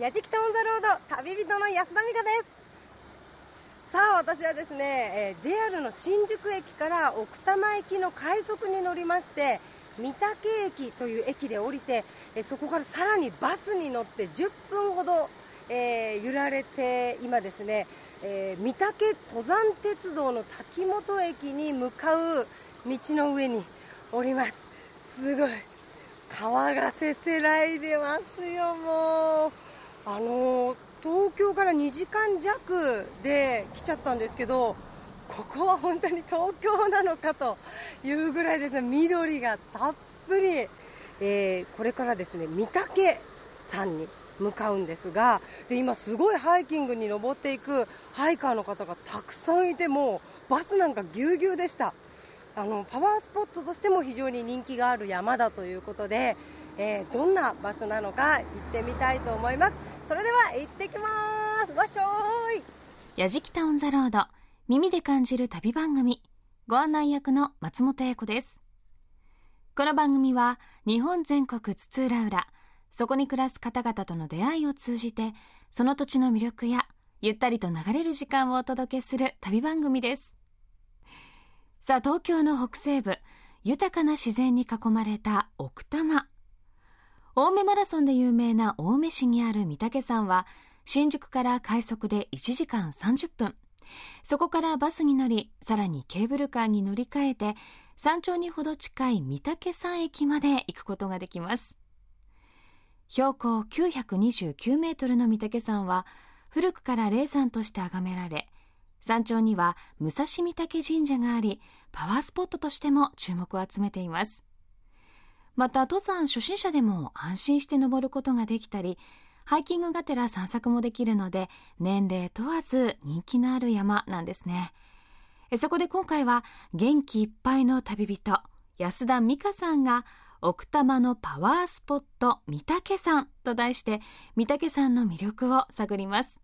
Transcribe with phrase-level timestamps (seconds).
[0.00, 3.92] やじきたオンザロード旅人の安田美香です。
[3.92, 9.60] さあ私はですね、えー、JR の新宿駅から奥多摩駅の快速に乗りまして
[9.98, 12.02] 御嶽駅という駅で降りて、
[12.34, 15.28] えー、そこからさらにバスに乗って10分ほど、
[15.68, 17.86] えー、揺られて今ですね、
[18.24, 22.46] えー、御嶽登山鉄道の滝本駅に向かう
[22.86, 23.62] 道の上に
[24.12, 24.54] おります。
[25.20, 25.50] すごい。
[26.30, 29.69] 川がせせらいでますよもう。
[30.06, 34.76] あの東京から2時間弱で来ちゃったんですけど
[35.28, 37.56] ここは本当に東京なのかと
[38.04, 39.94] いうぐらいですね緑がたっ
[40.26, 40.68] ぷり、
[41.20, 43.18] えー、これからですね御嶽
[43.66, 44.08] 山に
[44.40, 51.94] 向かうんですがで今、すごいハイキングに登っていくハイカーの方がたくさんいてもうバスなんかぎゅうぎゅうでした。
[52.56, 56.36] あのパワースポットとしても非常に人気がある山だということで、
[56.78, 59.89] えー、どんな場所なのか行ってみたいと思います。
[60.10, 61.06] それでは行ってきま
[61.68, 61.72] す。
[61.72, 62.62] わっしょーい。
[63.14, 64.26] やじきたオンザロード
[64.66, 66.20] 耳で感じる旅番組。
[66.66, 68.60] ご案内役の松本英子です。
[69.76, 72.46] この番組は日本全国津々浦々
[72.90, 75.32] そこに暮らす方々との出会いを通じて
[75.70, 76.88] その土地の魅力や
[77.20, 80.36] ゆったりと流れる時間をお届けする旅番組です。
[81.80, 83.16] さあ東京の北西部
[83.62, 86.26] 豊かな自然に囲まれた奥多摩。
[87.42, 90.46] 青梅マラソンで有名な青梅市にある御嶽山は
[90.84, 93.54] 新宿から快速で1時間30分。
[94.22, 97.54] そこからバスに乗りさらにケーブルカーに乗り換えて
[97.96, 101.78] 山頂にほど近い御嶽山駅まで行くことができます。
[103.08, 106.04] 標高929メートルの御嶽山は
[106.50, 108.48] 古くから霊山として崇められ
[109.00, 111.58] 山頂には武蔵御嶽神社があり
[111.90, 114.44] パワースポットとしても注目を集めています。
[115.56, 118.98] また登山初心者でも安心して登ることができたり
[119.44, 121.48] ハイキングがてら散策もできるので
[121.78, 124.72] 年齢問わず人気のある山なんですね。
[125.56, 128.40] そこで今回は元気いっぱいの旅人
[128.78, 130.06] 安田美香さんが
[130.40, 134.00] 奥多摩のパワースポット御嶽山と題して
[134.36, 136.40] 御嶽山の魅力を探ります。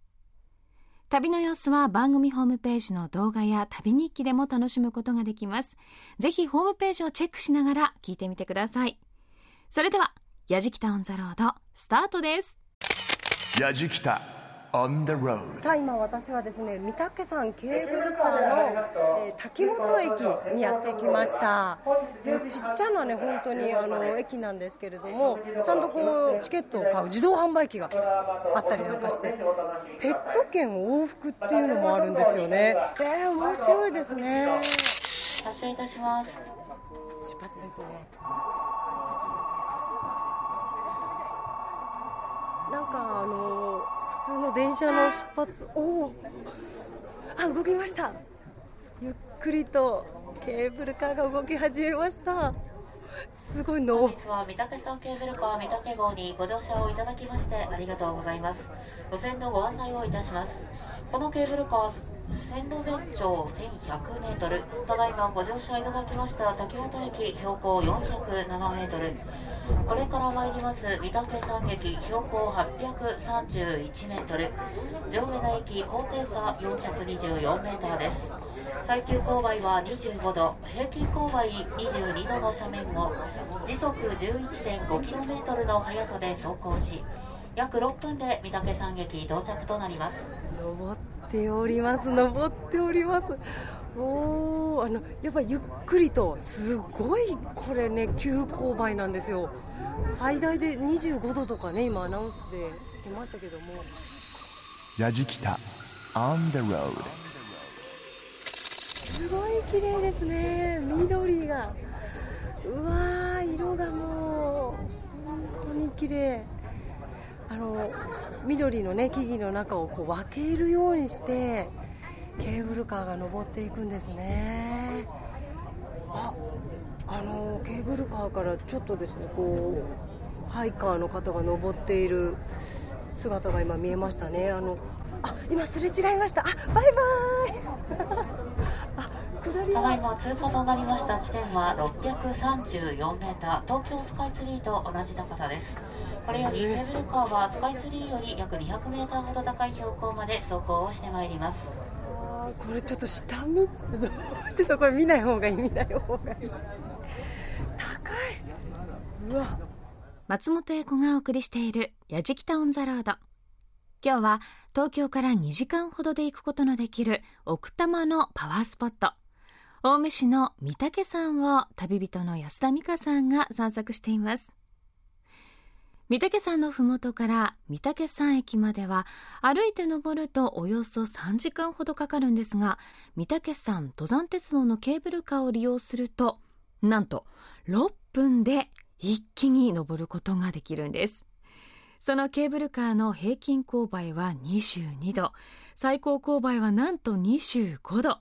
[1.09, 5.77] 旅の様子は番組ホームページの動画や旅日記でも楽しむことができます。
[6.19, 8.99] ぜひホームページをチェックしながら聞いてみてください。
[9.71, 10.13] それでは、
[10.49, 12.59] やじきたオンザロード、スタートです。
[13.61, 14.36] やじきた
[14.77, 15.63] On the road.
[15.63, 20.11] さあ今私はですね御嶽山ケーブルカーの、えー、滝本駅
[20.55, 21.79] にやってきました。
[22.47, 27.89] ちっちゃなね本当にあの駅なんですけれどもちゃんとこうチケットを買う自動販売機が
[28.55, 29.35] あったりなんかして
[29.99, 32.77] ペット券往復っていうのもあるんですよね。
[33.01, 34.61] えー、面白いですね。
[35.43, 36.31] 発車いたします。
[36.31, 36.35] 出
[37.41, 37.85] 発ですね。
[42.71, 43.96] なんかあの
[44.27, 45.69] 普通の電車の出発。
[45.77, 46.13] おお。
[47.39, 48.11] あ動きました。
[49.01, 50.05] ゆっくりと
[50.45, 52.53] ケーブルカーが動き始めました。
[53.33, 53.99] すごいの。
[53.99, 58.59] 本日は三宅さんケーブルカー三宅号にご乗車をいただきましてありがとうございます。
[59.13, 60.51] 路線のご案内をいたします。
[61.13, 61.93] このケーブルカー
[62.53, 69.15] 線路全長1100メートルただいまご乗車いただきました滝本駅標高407メートル
[69.67, 74.51] これから参ります御嶽山駅標高831メートル
[75.13, 78.13] 上下田駅高低差424メーターです。
[78.87, 83.13] 最急勾配は25度平均勾配22度の斜面を
[83.67, 87.05] 時速 11.5km の速さで走行し
[87.57, 90.15] 約6分で御嶽山駅到着となります。
[90.63, 90.99] 登っ
[91.31, 93.37] ております登っております。
[93.99, 99.51] おあのやっぱりゆっくりとすごいこれね急勾配なんですよ。
[100.15, 102.73] 最大で25度とかね今アナウンスで言っ
[103.05, 103.67] てましたけども。
[104.99, 105.59] やじきた。
[106.15, 106.93] On the road
[109.13, 110.81] すごい綺麗ですね。
[110.83, 111.73] 緑が。
[112.67, 116.45] うわ色がもう本当に綺麗。
[117.49, 117.91] あの
[118.45, 121.69] 緑のね木々の中をこう分けるようにして
[122.41, 125.07] ケーブルカーが登っていくんですね。
[126.09, 126.33] あ
[127.09, 129.83] あのケーブルカーからちょっとですねこ
[130.49, 132.35] うハイカーの方が登っている
[133.13, 134.51] 姿が今見えましたね。
[134.51, 134.79] あの
[135.23, 136.43] あ今すれ違いました。
[136.43, 136.85] あバイバイ。
[138.97, 139.11] あ
[139.43, 145.97] 下りただいま通過となりました地点は634メーター東京スカイツリーと同じ高さです。
[146.27, 151.86] これよりケーブルカーはスカイツリーより約200メーターほど高い標高まで走行をしてまいります
[152.53, 153.77] これちょっと下見て
[154.55, 156.51] ちょっとこれ見ない方がいい見ない方がいい。
[157.77, 158.11] 高
[159.29, 159.31] い。
[159.31, 159.59] うわ。
[160.29, 163.13] 松本英子がお送りしている「やじきたオン・ザ・ロード」
[164.05, 164.41] 今日は
[164.75, 169.13] 東京から2時間ほどで行くことのできる奥多摩のパワースポット。
[169.83, 174.56] 青梅市の御嶽山を旅人の安田美香さんが散策しています。
[176.09, 179.07] 御嶽山のふもとから御嶽山駅までは
[179.43, 182.79] 歩いて登るとおよそ3時間ほどかかるんですが
[183.17, 186.39] 御嶽山登山鉄道のケーブルカーを利用すると
[186.81, 187.25] なんと
[187.69, 188.71] 6分で
[189.01, 191.25] 一気に登ることができるんです。
[191.99, 195.33] そのケーブルカーの平均勾配は22度
[195.75, 198.19] 最高勾配はなんと25度。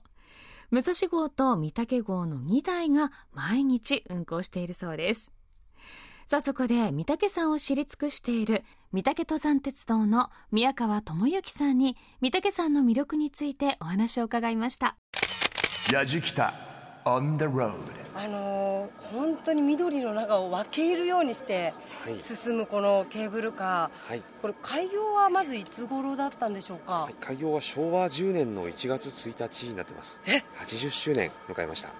[0.70, 5.35] 武蔵号と御嶽号の2台が毎日運行しているそうです。
[6.26, 14.96] さあそこで御嶽山を知り尽くしている御嶽登山鉄道の宮川智之さんに御嶽山の魅力についてお話を伺いました。
[15.92, 16.52] やじきた
[17.04, 17.74] on the road
[18.16, 21.72] あのー本当に緑の中を分け入るようにして
[22.04, 22.20] はい。
[22.20, 24.22] 進むこのケーブルカー、はい。
[24.42, 30.20] これ開業はまずいつ頃だったんでしょうか、はい開業は昭和10年の1月1日になってます。
[30.26, 31.90] え？80周年迎えました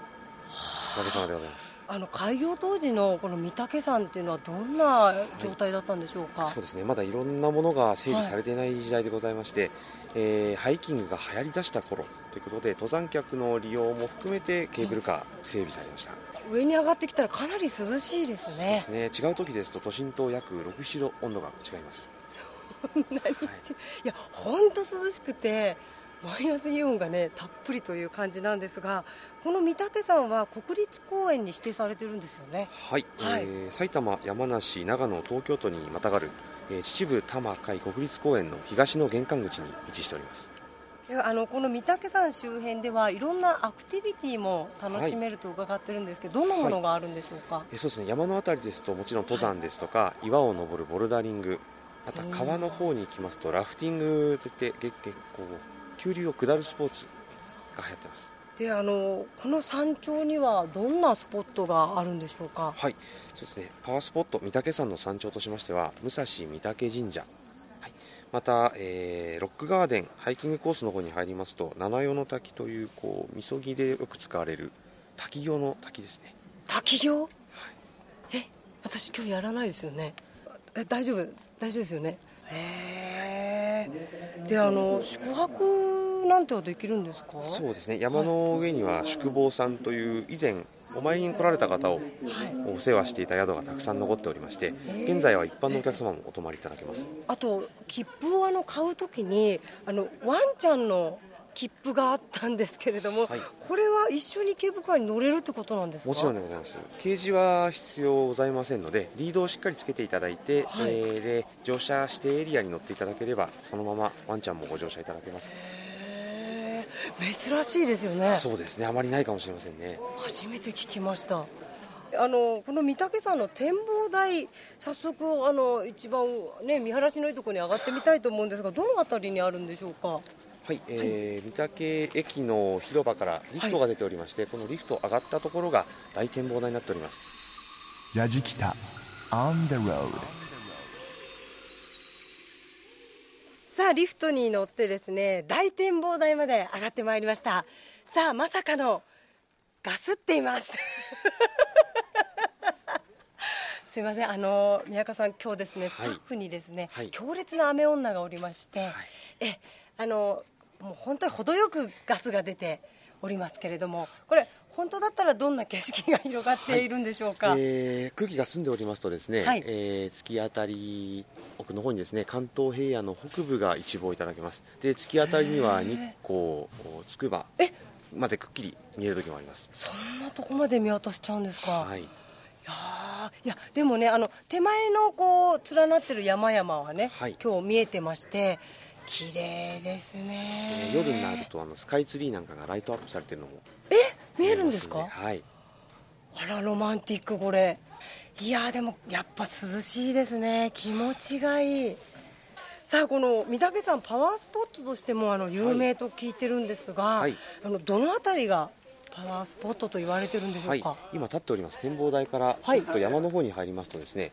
[0.96, 1.78] おかげさまでございます。
[1.88, 6.84] あの開業当時のこの御嶽山っていうのはどんな状態だったんでしょうか、そうですね。
[6.84, 9.70] まだいろんなものが整備されていない時代でございまして、
[10.14, 16.14] えーハイキングが流行りだした頃ということで登山客の利用も含めてケーブルカー整備されました、
[16.50, 18.80] 上に上がってきたらかなり涼しいですね。
[18.82, 19.28] そうですね。
[19.28, 22.08] 違う時ですと都心と約67度温度が違います。
[22.94, 23.26] そんなに、い、
[24.04, 25.76] や本当涼しくて
[26.26, 29.04] マイナスイオンがねたっぷりという感じなんですが
[29.44, 32.68] この御嶽山は国立公園に指定されてるんですよね？
[32.90, 33.42] はい、はい。
[33.44, 36.30] えー埼玉山梨長野東京都にまたがる、
[36.70, 40.50] えー秩父多摩海国立公園の東の玄関口に位置しております。
[41.08, 48.08] いやあのこの御嶽山周辺ではいろんなアクティビティも楽しめると伺ってるんですけど、どんなものがあるんでしょうか、えそうですね。
[48.08, 51.60] 山のあたりですともちろん登山ですとか、岩を登るボルダリング
[52.04, 54.92] また川の方に行きますとラフティングといって結
[55.36, 55.44] 構
[55.96, 57.06] 急流を下るスポーツ
[57.76, 58.32] が流行ってます。
[58.58, 62.72] であのこの山頂にはどんなスポットがあるんでしょうか？
[62.74, 62.96] はい。
[63.34, 63.70] そうですね。
[63.82, 67.20] パワースポット御嶽山の山頂としましては武蔵御嶽神社、
[67.80, 67.92] はい、
[68.32, 74.72] また、えーロックガーデンハイキングコースの方に入りますと七代の滝というこうみそぎでよく使われる
[75.18, 76.34] 滝行の滝ですね。
[76.66, 77.28] 滝行、
[78.32, 78.42] え
[78.82, 80.14] 私今日やらないですよね。
[80.74, 81.26] え大丈夫
[81.58, 82.18] 大丈夫ですよね。
[82.46, 83.15] へえ
[84.46, 87.40] であの宿泊なんてはできるんですか？
[87.42, 87.98] そうですね。
[88.00, 90.64] 山の上には宿坊さんという以前
[90.96, 92.02] お参りに来られた方をはい。
[92.74, 94.72] お世話していた宿がたくさん残っておりまして
[95.04, 97.06] 現在は一般のお客様もお泊まりいただけます。
[97.28, 101.18] あと切符をあの買うときにあのワンちゃんの
[101.56, 103.40] 切符があったんですけれども、はい。
[103.66, 106.10] これは一緒にケーブルカーに乗れるってことなんですか？
[106.10, 106.78] もちろんでございます。
[106.98, 110.90] 掲示は必要ございませんのでリードをしっかりつけていただいて、はい。
[110.90, 115.54] えーで乗車指定エリアに乗っていただければそのままワンちゃんもご乗車いただけます。
[117.18, 118.34] 珍しいですよね。
[118.34, 118.86] そうですね。
[118.86, 119.98] あまりないかもしれませんね。
[120.18, 121.46] 初めて聞きました。
[122.18, 124.48] あのこの御嶽山の展望台
[124.78, 126.26] 早速あの一番
[126.64, 130.20] ね見晴らしのいいところに上がってみたいと思うんですがどの辺りにあるんでしょうか？
[130.66, 137.20] はい、えー、御嶽駅の広場からリフトが出ておりまして、このリフト上がったところが大展望台になっております。
[138.18, 138.74] やじきた
[139.30, 140.08] on the road
[143.70, 147.64] さあリフトに乗ってですね大展望台まで上がってまいりました。
[148.04, 149.04] さあまさかの
[149.84, 150.72] ガスっています。
[153.92, 157.10] すいませんあの宮川さん今日ですねスタはいッフにですね、はい。
[157.12, 158.90] 強烈な雨女がおりまして、
[159.38, 159.60] え
[159.96, 160.42] あの
[160.80, 162.80] もう本当に程よくガスが出て
[163.22, 169.62] おりますけれどもこれ本当だったらどんな景色が広がっているんでしょうか、えー空気が澄んでおりますとですね、はい。
[169.64, 171.24] えー突き当たり
[171.58, 174.62] 奥の方にですね関東平野の北部が一望いただけます。
[174.82, 176.66] で突き当たりには日光
[177.06, 177.72] つくばえ？
[178.14, 179.70] までくっきり見える時もあります。
[179.72, 182.02] そんなとこまで見渡せちゃうんですか、はい。
[182.02, 182.04] い
[182.64, 183.46] やー。
[183.46, 187.36] いやでもねあの手前のこう連なってる山々はね、はい。
[187.42, 188.58] 今日見えてまして
[189.06, 190.90] 綺麗ですね。
[190.90, 193.52] えー夜になるとあのスカイツリーなんかがライトアップされてるのも
[193.90, 193.94] え？
[194.38, 195.06] 見えるんですか？
[195.08, 195.42] はい。
[196.36, 197.78] あらロマンティックこれ。
[198.40, 200.70] いやーでもやっぱ涼しいですね。
[200.74, 201.96] 気持ちがいい。
[202.86, 207.36] さあこの御嶽山パワースポットとしてもあの有名と聞いてるんですが、はい。
[207.64, 208.70] あのどの辺りが
[209.12, 210.80] パワースポットと言われてるんでしょはい。
[210.80, 212.82] うか、、今立っております展望台からはい。
[212.82, 214.32] ちょっと山の方に入りますとですね、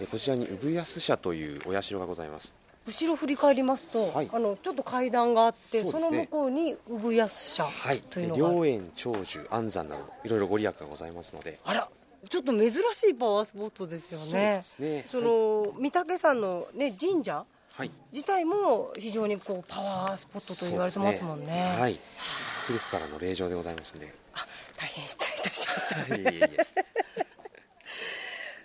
[0.00, 2.52] えーこちらに産安社というお社がございます
[2.86, 4.30] 後ろ振り返りますと、はい。
[4.32, 6.00] あのちょっと階段があってそ,、ね。
[6.00, 8.00] の向こうに産安社はい。
[8.02, 8.46] というのが。
[8.46, 11.58] ある、良縁長寿安産などいろいろご利益がございますので。
[11.64, 11.88] あら
[12.28, 12.76] ちょっと珍し
[13.10, 14.62] いパワースポットですよね。
[14.64, 15.22] そうですね。
[15.22, 17.44] その、御嶽山の、ね、神社
[17.76, 17.90] はい。
[18.12, 21.46] 自体も非常にこうパワースポットと言われてますもんね。
[21.46, 22.00] そうですはい。
[22.66, 24.14] 古くからの霊場でございますんで。
[24.32, 26.16] あ大変失礼いたしました。
[26.16, 26.66] いえいえいえ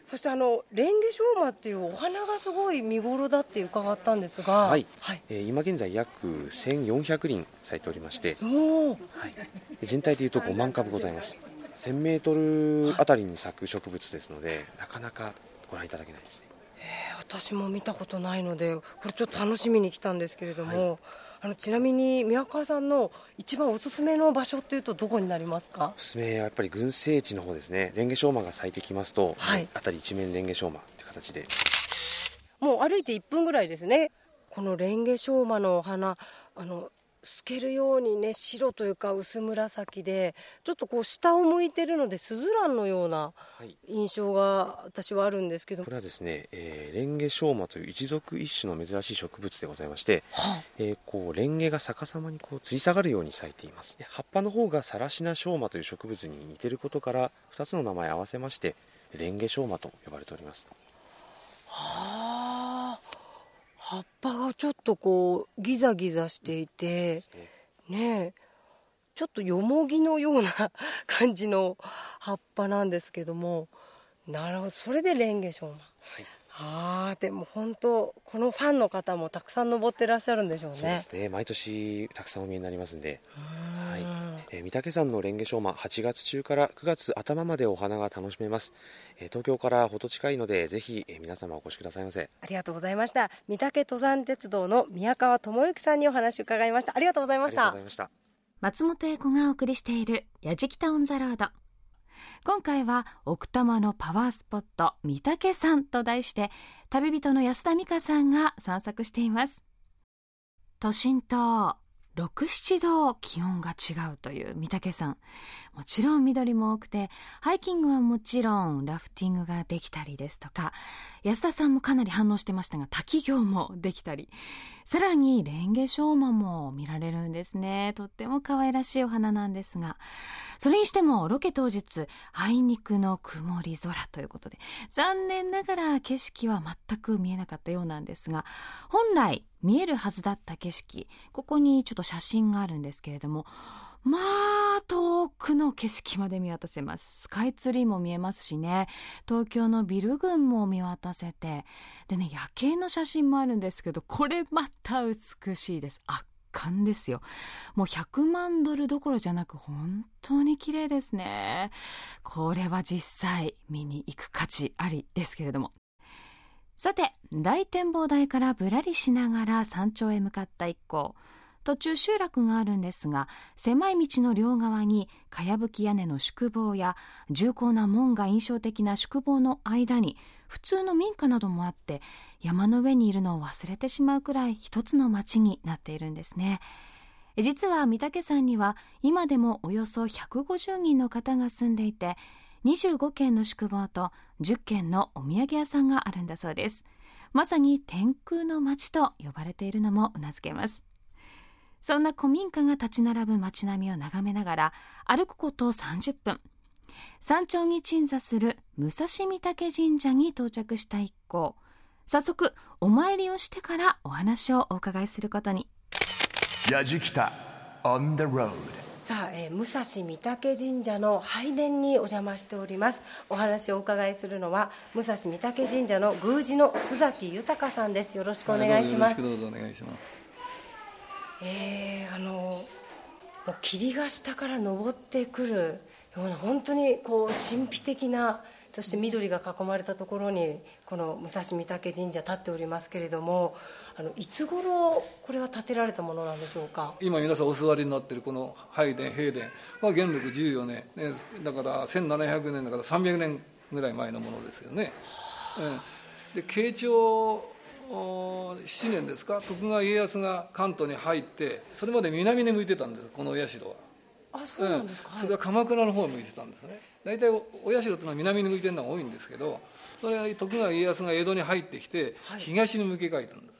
[0.09, 8.99] そしてあのレンゲショウマっていうお花がすごい見頃だって伺ったんですがはい、はい、えー今現在約1400輪咲いておりまして、おおはい、
[9.79, 11.37] で全体でいうと5万株ございます。
[11.75, 15.33] 1000メートルあたりに咲く植物ですのでなかなか
[15.69, 16.47] ご覧いただけないですね。
[17.19, 20.97] 私も見たことないのでこれちょっと楽しみに来たんですけれども、
[21.41, 25.93] あのちなみに宮川さんの一番おすすめの場所っていうとどこになりますか？
[25.95, 27.93] おすすめはやっぱり群生地の方ですね。
[27.95, 29.67] レンゲショウマが咲いてきますと、はい。
[29.73, 31.45] あたり一面レンゲショウマって形で。
[32.59, 34.11] もう歩いて1分ぐらいですね。
[34.49, 36.17] このレンゲショウマのお花
[36.55, 36.91] あの
[37.29, 43.77] 透けるようにね白というか薄紫でちょっとこう下を向いてるのでスズランのようなはい。
[43.87, 45.83] 印象が私はあるんですけど。
[45.83, 53.95] これはですね、えーレンゲショウマという一属一種の珍しい植物でございまして、はえーこうレンゲが逆さまにこう吊り下がるように咲いています。
[53.97, 58.75] で葉っぱの方がサラシナショウマという植物に似てることから2つの名前を合わせまして
[59.17, 60.67] レンゲショウマと呼ばれております。
[61.71, 62.18] あ
[63.89, 67.23] 葉っぱがちょっとこうギザギザしていて
[67.89, 68.33] ねえ
[69.15, 70.51] ちょっとよもぎのような
[71.07, 71.75] 感じの
[72.19, 73.67] 葉っぱなんですけども
[74.27, 75.77] なるほどそれでレンゲショウマ、
[76.51, 80.77] ああでも本当このファンの方もたくさん登ってらっしゃるんでしょうね。
[80.77, 81.29] そうですね。
[81.29, 83.68] 毎年たくさんお見えになりますんで、はいうん
[84.51, 88.73] えー御嶽山のレンゲショウマ8月中から9月頭までお花が楽しめます、
[89.19, 92.29] えー東京からほど近いのでぜひ、えー皆様お越しくださいませ。
[92.41, 93.29] ありがとうございました。
[93.47, 96.93] 御嶽登山鉄道の宮川智之さんにお話を伺いました。
[96.95, 98.11] ありがとうございまありがとうしたございました。
[98.61, 101.47] 松本英子がお送りしている「やじきたオン・ザ・ロード」
[102.43, 106.51] 今回は奥多摩のパワースポット御嶽山と題して
[106.89, 109.63] 旅人の安田美香さんが散策しています。
[110.79, 111.75] 都心と
[112.19, 115.17] 67度気温が違うという御嶽山
[115.79, 117.09] もちろん緑も多くて
[117.39, 120.73] ハイキングはもちろんラフティングができたりですとか
[121.23, 124.29] 安田さんもかなり反応してましたが滝行もできたり
[124.83, 127.93] さらにレンゲショウマも見られるんですね。
[127.95, 129.95] とっても可愛らしいお花なんですが
[130.57, 134.59] それにしてもロケ当日あいにくの曇り空ということで
[134.89, 138.43] 残念ながら景色は全く見えなかったようなんですが
[138.89, 143.45] 本来見えるはずだった景色ここにちょっと写真があるんですけれども
[144.03, 147.21] まあ遠くの景色まで見渡せます。
[147.21, 148.87] スカイツリーも見えますしね。
[149.27, 151.65] 東京のビル群も見渡せて。
[152.07, 156.01] でね夜景の写真もあるんですけどこれまた美しいです。
[156.07, 157.21] 圧巻ですよ。
[157.75, 161.71] もう100万ドルどころじゃなく本当に綺麗ですね。
[162.23, 165.73] これは実際見に行く価値ありですけれども。
[166.77, 171.13] さて大展望台からぶらりしながら山頂へ向かった一行。
[171.69, 176.95] 途中集落があるんですが狭い道の両側にかやぶき屋根の宿坊や
[177.29, 182.01] 重厚な門が印象的な宿坊の間に普通の民家などもあって
[182.41, 186.59] 山の上にいるのを忘れてしまうくらい一つの町になっているんですね。
[187.37, 192.17] 実は御嶽山には今でもおよそ150人の方が住んでいて
[192.65, 194.09] 25軒の宿坊と
[194.41, 196.83] 10軒のお土産屋さんがあるんだそうです。
[197.31, 200.83] まさに天空の町と呼ばれているのもうなずけます。
[201.81, 204.73] そんな古民家が立ち並ぶ街並みを眺めながら
[205.05, 206.39] 歩くこと30分。
[207.21, 211.55] 山頂に鎮座する武蔵御嶽神社に到着した一行。
[212.05, 215.67] 早速お参りをしてからお話をお伺いすることに。
[216.71, 217.31] やじきた
[217.83, 218.51] on the road
[218.97, 223.01] さあ、えー武蔵御嶽神社の拝殿にお邪魔しております。
[223.29, 228.15] お話をお伺いするのは武蔵御嶽神社の宮司の須崎豊さんです。
[228.15, 230.18] よろしくお願いします、どうぞお願いします。
[231.41, 232.65] えーあの
[233.47, 235.79] もう霧が下から登ってくる
[236.15, 238.41] ような本当にこう神秘的な
[238.73, 243.55] そして緑が囲まれたところにこの武蔵御嶽神社立っておりますけれども
[243.97, 246.93] あのいつ頃これは建てられたものなんでしょうか？
[247.01, 249.45] 今皆さんお座りになっているこの拝殿平殿
[249.81, 253.41] は元禄14年、ね、だから1700年だから300年
[253.71, 254.91] ぐらい前のものですよね。
[255.59, 255.77] え
[256.35, 256.39] え。
[256.41, 257.43] で慶長
[257.89, 259.41] 7年ですか？
[259.41, 263.73] 徳川家康が関東に入ってそれまで南に向いてたんですこのお社は。
[264.31, 266.79] あそうなんですか、それは鎌倉の方を向いてたんですね。
[267.03, 269.59] 大体おお社っていうのは南に向いてるのが多いんですけど
[270.01, 272.39] それは徳川家康が江戸に入ってきてはい。
[272.41, 273.59] 東に向け替えたんです。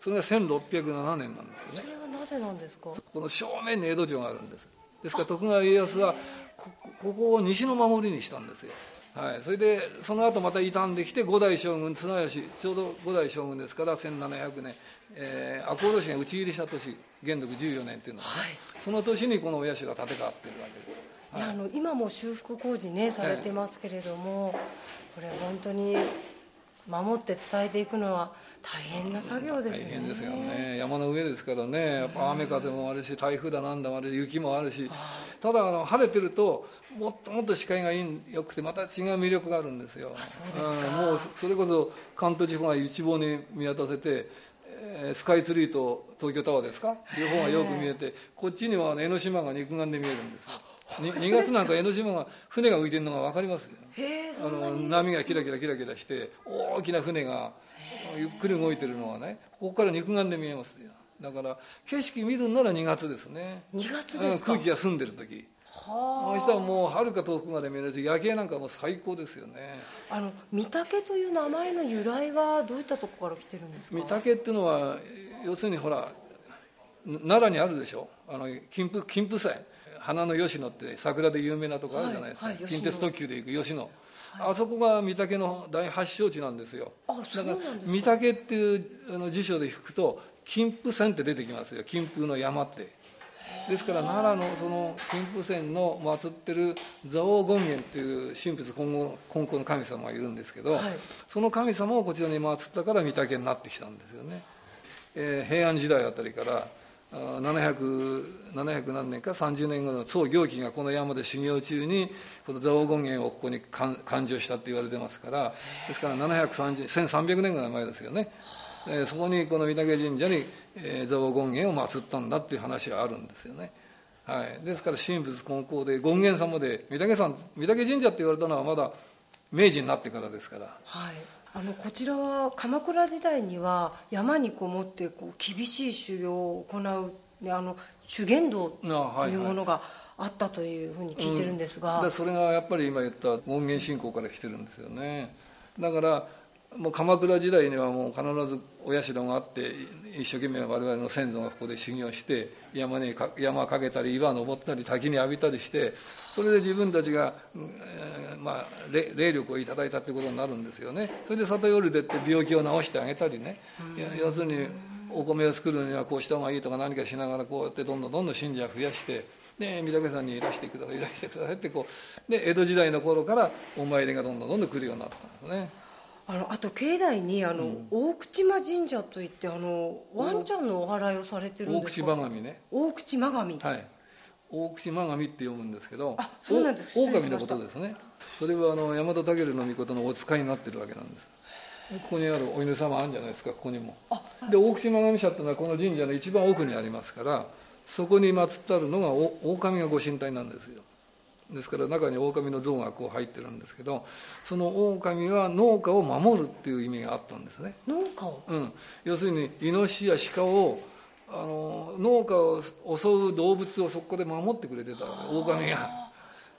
[0.00, 1.82] それが1607年なんですよね。
[1.82, 2.90] それはなぜなんですか？
[2.90, 4.68] この正面に江戸城があるんです。
[5.04, 6.14] ですから徳川家康は
[6.56, 8.72] ここここを西の守りにしたんですよ、
[9.18, 14.74] はい、それでその後また傷んできて五代将軍綱吉ちょうど五代将軍ですから1700年、
[15.16, 18.50] えー、赤穂浪士が討ち入りした年元禄14年っていうのは、ねはい。
[18.78, 20.32] その年にこのお社建て替わってるわ
[20.68, 21.08] けです。
[21.36, 24.54] いやあの今も修復工事ねされてますけれども、
[25.14, 25.96] これ本当に
[26.86, 28.32] 守って伝えていくのは
[28.70, 30.76] 大変な作業です大ね変ですよね。
[30.78, 31.94] 山の上ですからね。
[32.00, 34.90] やっぱ雨風もあるし台風だなんだもあるし雪もあるし。
[35.40, 40.14] ただあの晴れてるともっともっと視界がいいよくてまた違う魅力があるんですよ。
[40.24, 41.00] そうですか。
[41.00, 44.28] んもうそれこそ関東地方が一望に見渡せて
[44.80, 46.96] えースカイツリーと東京タワーですか？
[47.18, 50.50] 両方がよく見えてこっちには江ノ島が肉眼で見えるんですよ。
[51.00, 53.68] に2月なんか江ノ島が船が浮いてるのが分かります？
[54.44, 57.52] あの波がキラキラキラキラして大きな船が
[58.16, 60.90] ゆっくり動いてるのはねここから肉眼で見えますよ。
[61.20, 63.62] だから景色見るんなら2月ですね。
[63.74, 64.52] 2月うんですか？
[64.52, 65.46] 空気が澄んでる時。
[65.70, 69.80] はそしたらもうはるか遠くまで見えるし夜景なんかもう最高ですよね。
[70.10, 73.96] ああの御嶽という名前の由来はどういったところから来てるんですか？
[73.96, 74.96] 御嶽っていうのは
[75.44, 76.08] 要するにほら
[77.06, 78.08] 奈良にあるでしょ？
[78.28, 79.54] あの金峰金峰山
[80.00, 83.90] 花の吉野って桜で有名なとこあるじゃないですか、はいはい近鉄特急で行く吉野、
[84.38, 86.92] あそこが御嶽の大発祥地なんですよ。
[87.06, 87.78] あそうなんですか。
[87.86, 91.84] 御嶽っていうあの辞書で引くと金峰山って出てきますよ。
[91.84, 92.96] 金峰の山って。
[93.68, 96.74] ですから奈良のその金峰山の祀ってる
[97.10, 100.94] 蔵王権現っていう神仏混合混交の神様がいるんですけど、はい。
[101.28, 104.42] その神様をこちらに祀ったから御嶽になってきたんですよね、
[105.14, 106.66] えー平安時代あたりから
[107.12, 112.10] 700 700何年か30年後の宋行基がこの山で修行中に
[112.46, 115.54] この蔵王権現をここに誕誕生したって言われてますから
[115.86, 118.30] ですから1300年ぐらい前ですよね、
[118.86, 120.44] えーそこにこの御嶽神社に、
[120.76, 123.70] えー蔵王権現を祀ったんだっていう話があるんですよね。
[124.24, 128.92] はい、ですから神仏混交で権現様で御嶽山御嶽神社って言われたのはまだ
[129.50, 130.76] 明治になってからですから。
[130.84, 131.14] はい、
[131.54, 138.86] あのこちらは鎌倉時代には山にこもってこう厳しい修行を行うねあの修験道と
[139.28, 139.80] いうものが
[140.16, 145.34] あったというふうに聞いてるんですが、でそれがやっぱり今言った権現信仰から来てるんですよね。
[145.78, 146.26] だから
[146.76, 149.72] もう鎌倉時代にはもう必ずお社があって
[150.18, 155.94] 一生懸命我々の先祖がここで修行して山にか山かけたり岩登ったり滝に浴びたりして
[156.34, 161.10] それで自分たちが、うんえーまあ、霊霊力をいただいたということになるんですよね。
[161.24, 163.60] それで里寄りでって病気を治してあげたりね。
[164.20, 164.66] 要するに
[165.10, 169.26] お米を作るにはこうした方がいいとか何かしながらこうやってどんどんどんどん信者を増やして
[169.58, 171.86] で御嶽山にいらしてくださいいらしてくださいってこ
[172.28, 175.87] うで江戸時代の頃からお参りがどんどんどんどん来るようになったんですね
[176.30, 182.06] あのあと境内にあの、大口間神社といってあのワンちゃんのお祓いをされてるん大口ですか？
[182.16, 182.60] 番神ね。
[182.70, 183.86] 大口間神、はい。
[184.50, 186.98] 大口間神って読むんですけどあそうなんです。
[187.00, 187.54] お失礼しました。
[187.54, 187.96] 狼のことですね。
[188.38, 191.26] それはあの大和武の御事のお使いになってるわけなんです。
[192.02, 193.50] ここにあるお犬様あるんじゃないですか？
[193.50, 193.96] ここにも。
[194.50, 197.46] で大口間神社っていうのはこの神社の一番奥にありますから
[197.86, 200.82] そこに祀ってあるのがお狼がご神体なんですよ
[201.50, 204.04] ですから中に狼の像がこう入ってるんですけど
[204.44, 207.74] その狼は農家を守るっていう意味があったんですね。
[207.86, 208.42] 農家を？
[208.46, 208.72] うん、
[209.04, 210.80] 要するにイノシシや鹿を
[211.30, 216.08] あの農家を襲う動物をそこで守ってくれてた狼が。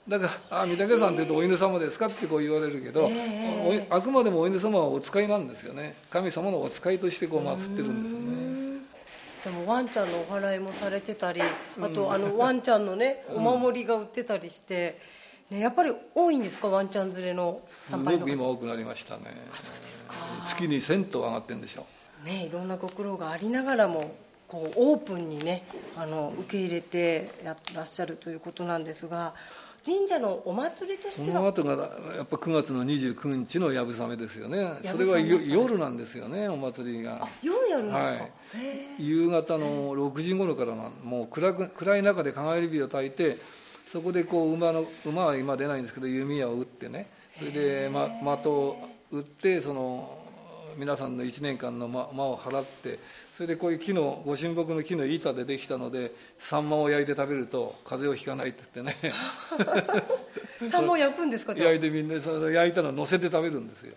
[0.08, 3.10] だから「あ御嶽山っていうとお犬様ですか?」ってこう言われるけど、
[3.90, 5.94] あくまでもお犬様はお使いなんですよね。
[6.08, 8.14] 神様のお使いとしてこう祀ってるんです
[9.44, 15.00] でもワンちゃんのお祓いもされてたりあとあのワンちゃんのねお守りが売ってたりして、
[15.50, 16.68] ね、やっぱり多いんですか？
[16.68, 18.18] ワンちゃん連れのす参拝の方。
[18.18, 19.22] ごく今多くなりましたね。
[20.44, 21.86] 月に1000頭上がってるんでしょ。
[22.24, 24.14] ねいろんなご苦労がありながらも
[24.46, 25.64] こうオープンにね
[25.96, 29.32] あの受け入れてやってらっしゃるということなんですが
[29.86, 31.40] 神社のお祭りとしそては？
[31.40, 31.72] の後が
[32.14, 34.58] やっぱ9月の29日のやぶさめですよね。
[34.82, 37.26] やそれは夜なんですよねお祭りが。
[37.42, 38.32] 夜やるんですか、はい
[38.98, 43.38] 夕方の6時頃からなもう暗く暗い中で鏡火を焚いて
[43.88, 47.08] そこでこう馬の馬は今出ないんですけど弓矢を撃ってね。
[47.36, 48.76] それで、ま、的を
[49.10, 50.18] 撃ってその
[50.76, 52.98] 皆さんの1年間の間間を払って
[53.32, 59.12] それでこういう木のご神木の木の板でできたのでサンマを焼いて食べると風邪をひかないって言ってね。
[60.70, 63.94] サンマを焼くんですか 焼いてみんなその焼いたのを乗せて食べるんですよ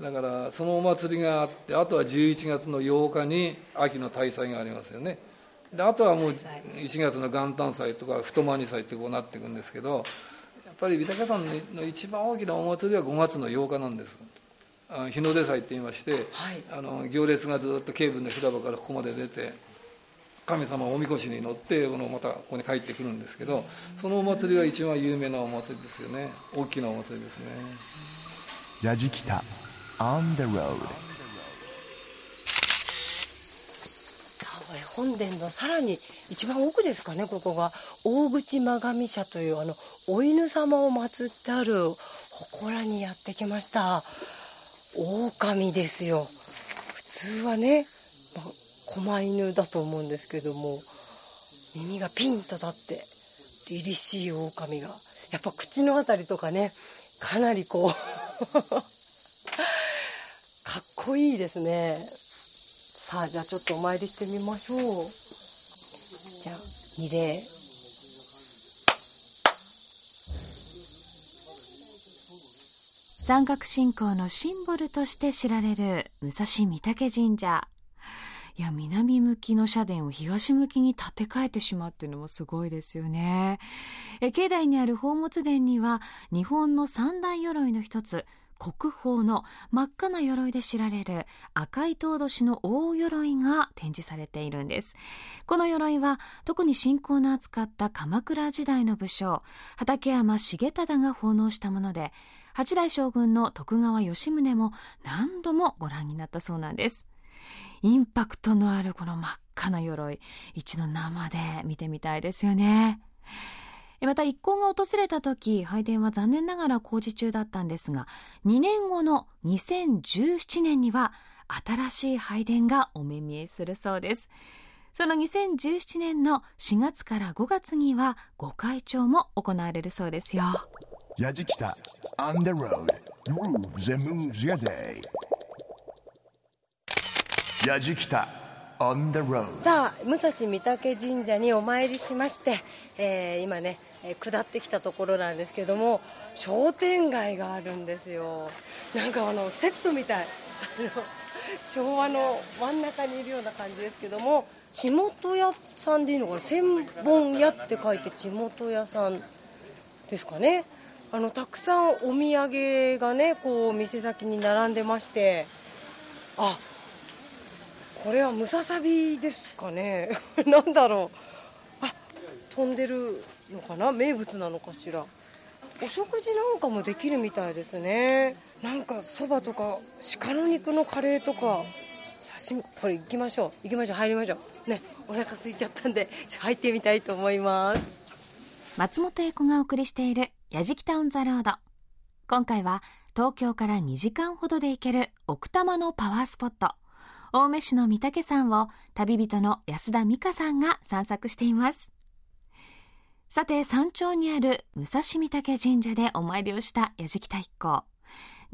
[0.00, 5.18] だからそのお祭りがあってあとは11月の8日に秋の大祭がありますよね。
[5.72, 10.04] であとはもう1月の元旦祭とか太間に祭ってこうなっていくんですけど
[10.64, 14.18] やっぱり御嶽山の一番大きなお祭りは5月の8日なんです。
[14.88, 16.62] あ日の出祭って言いまして、はい。
[16.70, 19.52] あの行列がずっと警部の広場からここまで出て
[20.44, 23.64] 神様おみこしに乗ってこのまたここに帰ってくるんですけど
[23.96, 26.30] そのお祭りが一番有名なお祭りですよね。
[26.54, 27.46] 大きなお祭りですね。
[28.82, 29.42] やじきた
[29.98, 30.76] On the road.
[34.94, 35.94] 本殿のさらに
[36.30, 37.70] 一番奥ですかねここが
[38.04, 39.74] 大口真神社というあの
[40.08, 41.74] お犬様を祀ってある
[42.52, 44.02] 祠にやってきました。
[44.98, 46.26] 狼ですよ。
[46.94, 47.86] 普通はね、
[48.36, 48.44] まあ、
[48.94, 50.78] 狛犬だと思うんですけども
[51.76, 53.02] 耳がピンと立って
[53.68, 54.88] 凛々しい狼が。
[55.32, 56.70] やっぱ口の辺りとかね
[57.20, 57.90] かなりこう
[61.06, 61.96] こいいですね。
[62.00, 64.78] さあじゃあちょっとお参りしてみましょう。
[64.78, 66.56] じゃあ
[66.98, 67.38] 二礼
[73.22, 77.68] 山岳信仰のシンボルとして知られる武蔵御嶽神社。
[78.56, 83.60] いや南向きの社殿を東向きに建て替えてしまうっていうのもすごいですよね。
[84.20, 88.26] え境内にある宝物殿には日本の三大鎧の一つ
[88.58, 94.96] 国宝の真っ赤な鎧で知られる赤い頭年の大鎧が展示されているんです。
[95.46, 99.42] この鎧は特に信仰の厚かった鎌倉時代の武将、
[99.76, 102.12] 畠山重忠が奉納したもので、
[102.54, 104.72] 八代将軍の徳川吉宗も
[105.04, 107.06] 何度もご覧になったそうなんです。
[107.82, 110.20] インパクトのあるこの真っ赤な鎧、
[110.54, 113.00] 一度生で見てみたいですよね。
[114.02, 118.06] また一行が訪れた時、拝殿は残念ながら工事中だったんですが、
[118.44, 121.12] 2年後の2017年には
[121.64, 124.28] 新しい拝殿がお目見えするそうです。
[124.92, 130.44] その2017年の4月から5月にはご開帳も行われるそうですよ。
[131.18, 131.76] やじきた
[132.18, 132.86] On the road
[133.28, 135.00] Moves and moves your day
[137.66, 138.45] やじきた On the road
[138.78, 142.58] さあ武蔵御嶽神社にお参りしまして、
[142.98, 143.78] えー今ね、
[144.20, 146.02] 下ってきたところなんですけども
[146.34, 148.50] 商店街があるんですよ。
[148.94, 150.26] なんかあのセットみたい。
[151.74, 156.40] 昭和の真ん中にいるような感じですけども地元屋さんでいいのかな？
[156.40, 159.18] 千本屋って書いて地元屋さん
[160.10, 160.64] ですかね。
[161.12, 165.46] あのたくさんお土産がねこう店先に並んでまして。
[166.36, 166.58] あ
[168.06, 170.10] これはムササビですかね。
[170.46, 171.10] なんだろ
[171.82, 171.84] う。
[171.84, 171.92] あ
[172.50, 173.90] 飛んでるのかな？
[173.90, 175.04] 名物なのかしら。
[175.82, 178.36] お食事なんかもできるみたいですね。
[178.62, 179.78] なんかそばとか
[180.20, 181.64] 鹿の肉のカレーとか
[182.48, 183.52] 刺身これ行きましょう。
[183.64, 183.96] 行きましょう。
[183.96, 184.38] 入りましょ
[184.68, 184.70] う。
[184.70, 187.82] ねお腹空いちゃったんで ちょ入ってみたいと思います。
[188.76, 191.54] 松本英子がお送りしている「やじきたオン・ザ・ロード」
[192.30, 192.84] 今回は
[193.16, 196.76] 東京から2時間ほどで行ける奥多摩のパワースポット。
[197.38, 201.92] 青梅市の御嶽山を旅人の安田美香さんが散策しています。
[203.28, 207.84] さて山頂にある武蔵御嶽神社でお参りをしたやじきた一行。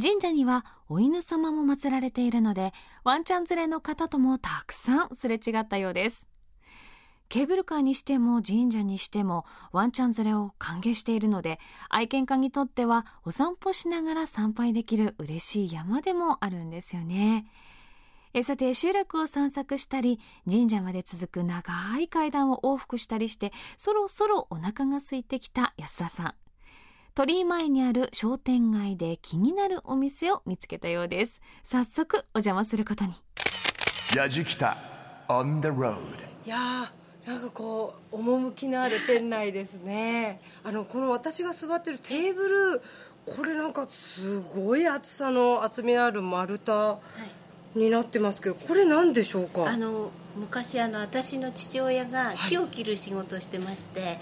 [0.03, 2.73] 神社にはお犬様も祀られているので
[3.05, 6.27] ワンちゃん連れの方ともたくさんすれ違ったようです。
[7.29, 17.47] ケーブルカーにしても神社にしてもワンちゃん連れを歓迎しているので愛犬家にとってはお散歩しながら参拝できる嬉しい山でもあるんですよね。
[18.35, 20.19] えさて集落を散策したり
[20.51, 26.35] 神社まで続く長い階段を往復したりしてそろそろお腹が空いてきた安田さん。
[27.15, 31.43] 鳥居前にある商店街で気になるお店を見つけたようです。
[31.63, 33.13] 早速お邪魔することに。
[34.17, 34.79] やじきた
[35.29, 35.99] On the road
[36.47, 40.41] いやーなんかこう趣のある店内ですね。
[40.65, 42.83] あのこの私が座ってるテーブル
[43.27, 47.01] これなんかすごい厚さの厚みのある丸太
[47.75, 49.67] になってますけどこれ何でしょうか？
[49.69, 54.19] あの昔あの私の父親が木を切る仕事をしてまして、